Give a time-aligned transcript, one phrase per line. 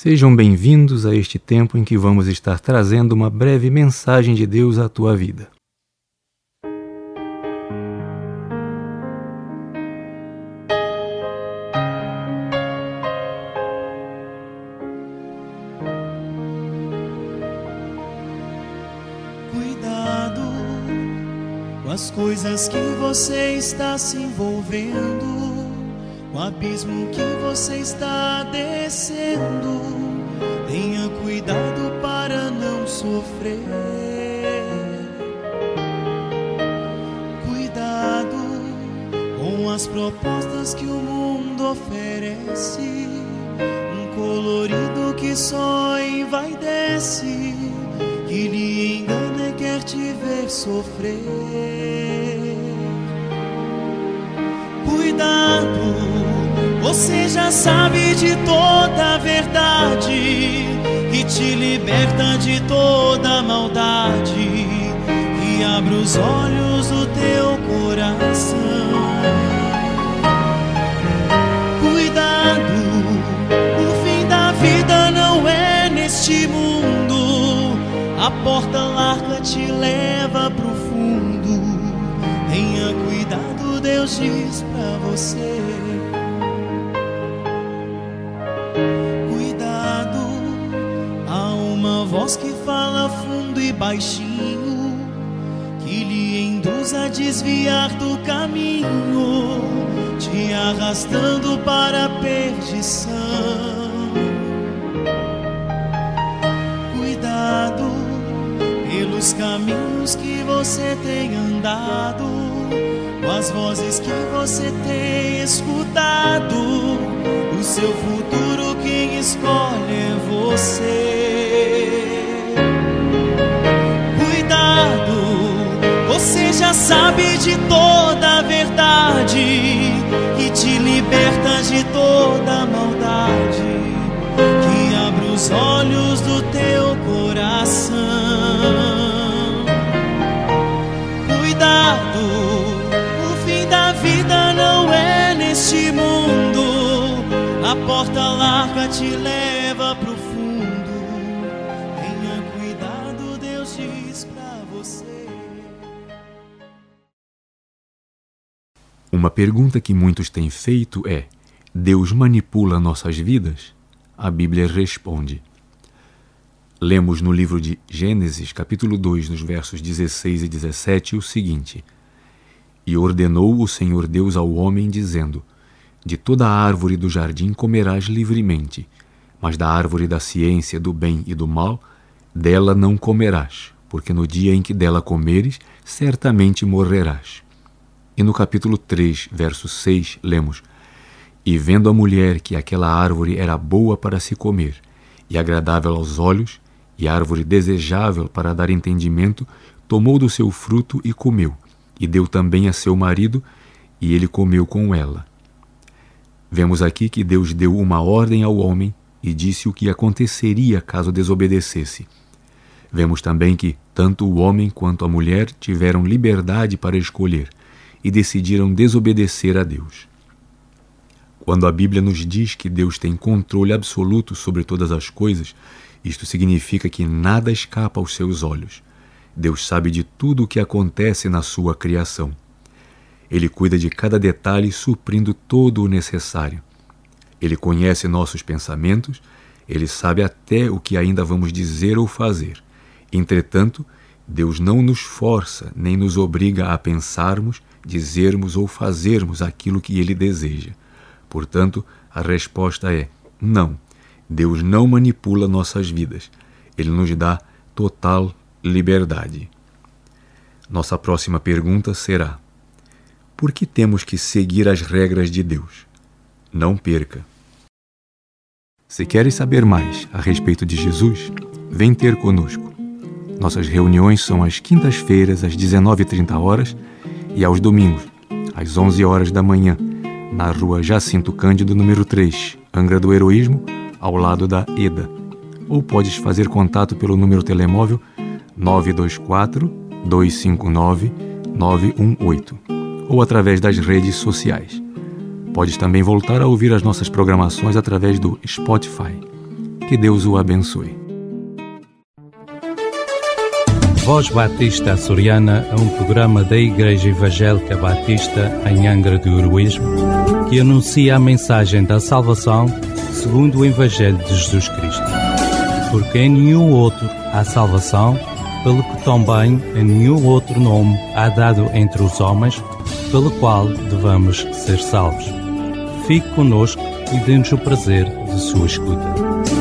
[0.00, 4.78] Sejam bem-vindos a este tempo em que vamos estar trazendo uma breve mensagem de Deus
[4.78, 5.48] à tua vida.
[19.50, 20.40] Cuidado
[21.82, 25.47] com as coisas que você está se envolvendo
[26.32, 29.80] o abismo que você está descendo.
[30.68, 33.58] Tenha cuidado para não sofrer.
[37.46, 38.36] Cuidado
[39.38, 43.08] com as propostas que o mundo oferece.
[43.60, 47.54] Um colorido que só envaidece,
[48.28, 52.47] que lhe engana e quer te ver sofrer
[54.88, 55.78] cuidado.
[56.80, 60.12] Você já sabe de toda a verdade
[61.12, 64.66] e te liberta de toda maldade
[65.42, 68.58] e abre os olhos do teu coração.
[71.80, 72.78] Cuidado,
[73.82, 77.76] o fim da vida não é neste mundo.
[78.20, 80.67] A porta larga te leva pro
[83.90, 85.62] Deus diz pra você.
[89.32, 90.18] Cuidado,
[91.26, 94.94] há uma voz que fala fundo e baixinho,
[95.80, 99.62] que lhe induz a desviar do caminho,
[100.18, 103.08] te arrastando para a perdição.
[106.94, 107.90] Cuidado
[108.86, 112.47] pelos caminhos que você tem andado,
[113.38, 116.56] as vozes que você tem escutado.
[117.58, 121.08] O seu futuro quem escolhe é você.
[124.18, 125.16] Cuidado,
[126.08, 128.37] você já sabe de toda
[149.16, 150.92] leva pro fundo.
[151.96, 155.26] Tenha cuidado, Deus diz pra você.
[159.10, 161.26] Uma pergunta que muitos têm feito é:
[161.74, 163.74] Deus manipula nossas vidas?
[164.16, 165.42] A Bíblia responde.
[166.80, 171.84] Lemos no livro de Gênesis, capítulo 2, nos versos 16 e 17, o seguinte:
[172.86, 175.42] E ordenou o Senhor Deus ao homem, dizendo:
[176.04, 178.88] De toda a árvore do jardim comerás livremente,
[179.40, 181.80] mas da árvore da ciência do bem e do mal,
[182.34, 187.42] dela não comerás, porque no dia em que dela comeres, certamente morrerás.
[188.16, 190.62] E no capítulo 3, verso 6, lemos:
[191.44, 194.76] E vendo a mulher que aquela árvore era boa para se comer,
[195.30, 196.60] e agradável aos olhos,
[196.98, 199.46] e árvore desejável para dar entendimento,
[199.86, 201.54] tomou do seu fruto e comeu,
[202.00, 203.42] e deu também a seu marido,
[204.00, 205.27] e ele comeu com ela.
[206.50, 211.12] Vemos aqui que Deus deu uma ordem ao homem e disse o que aconteceria caso
[211.12, 212.06] desobedecesse.
[212.90, 217.50] Vemos também que tanto o homem quanto a mulher tiveram liberdade para escolher
[218.02, 220.08] e decidiram desobedecer a Deus.
[221.40, 225.54] Quando a Bíblia nos diz que Deus tem controle absoluto sobre todas as coisas,
[226.04, 228.82] isto significa que nada escapa aos seus olhos.
[229.36, 232.32] Deus sabe de tudo o que acontece na sua criação.
[233.30, 236.62] Ele cuida de cada detalhe, suprindo todo o necessário.
[237.40, 239.22] Ele conhece nossos pensamentos,
[239.68, 242.62] ele sabe até o que ainda vamos dizer ou fazer.
[243.12, 243.84] Entretanto,
[244.26, 250.14] Deus não nos força nem nos obriga a pensarmos, dizermos ou fazermos aquilo que ele
[250.14, 250.72] deseja.
[251.28, 251.84] Portanto,
[252.14, 253.08] a resposta é
[253.40, 253.78] não.
[254.28, 256.30] Deus não manipula nossas vidas.
[256.76, 257.40] Ele nos dá
[257.74, 259.48] total liberdade.
[260.68, 262.38] Nossa próxima pergunta será:
[263.38, 265.86] Por que temos que seguir as regras de Deus?
[266.52, 267.24] Não perca.
[268.88, 271.30] Se queres saber mais a respeito de Jesus,
[271.70, 272.74] vem ter conosco.
[273.38, 276.76] Nossas reuniões são às quintas-feiras, às 19h30
[277.36, 278.02] e aos domingos,
[278.56, 279.76] às 11 horas da manhã,
[280.32, 283.64] na rua Jacinto Cândido, número 3, Angra do Heroísmo,
[284.00, 285.08] ao lado da EDA.
[285.68, 288.00] Ou podes fazer contato pelo número telemóvel
[288.56, 289.68] 924
[290.06, 291.12] 259
[291.54, 292.67] 918
[293.08, 294.82] ou através das redes sociais.
[295.54, 299.18] Podes também voltar a ouvir as nossas programações através do Spotify.
[299.88, 300.96] Que Deus o abençoe.
[304.04, 309.86] Voz Batista Açoriana é um programa da Igreja Evangélica Batista em Angra do Heroísmo
[310.48, 312.68] que anuncia a mensagem da salvação
[313.12, 315.04] segundo o Evangelho de Jesus Cristo.
[315.90, 318.18] Porque em nenhum outro há salvação,
[318.68, 322.62] pelo que também em nenhum outro nome há dado entre os homens,
[323.10, 325.24] pelo qual devamos ser salvos.
[326.06, 329.57] Fique conosco e dê-nos o prazer de sua escuta.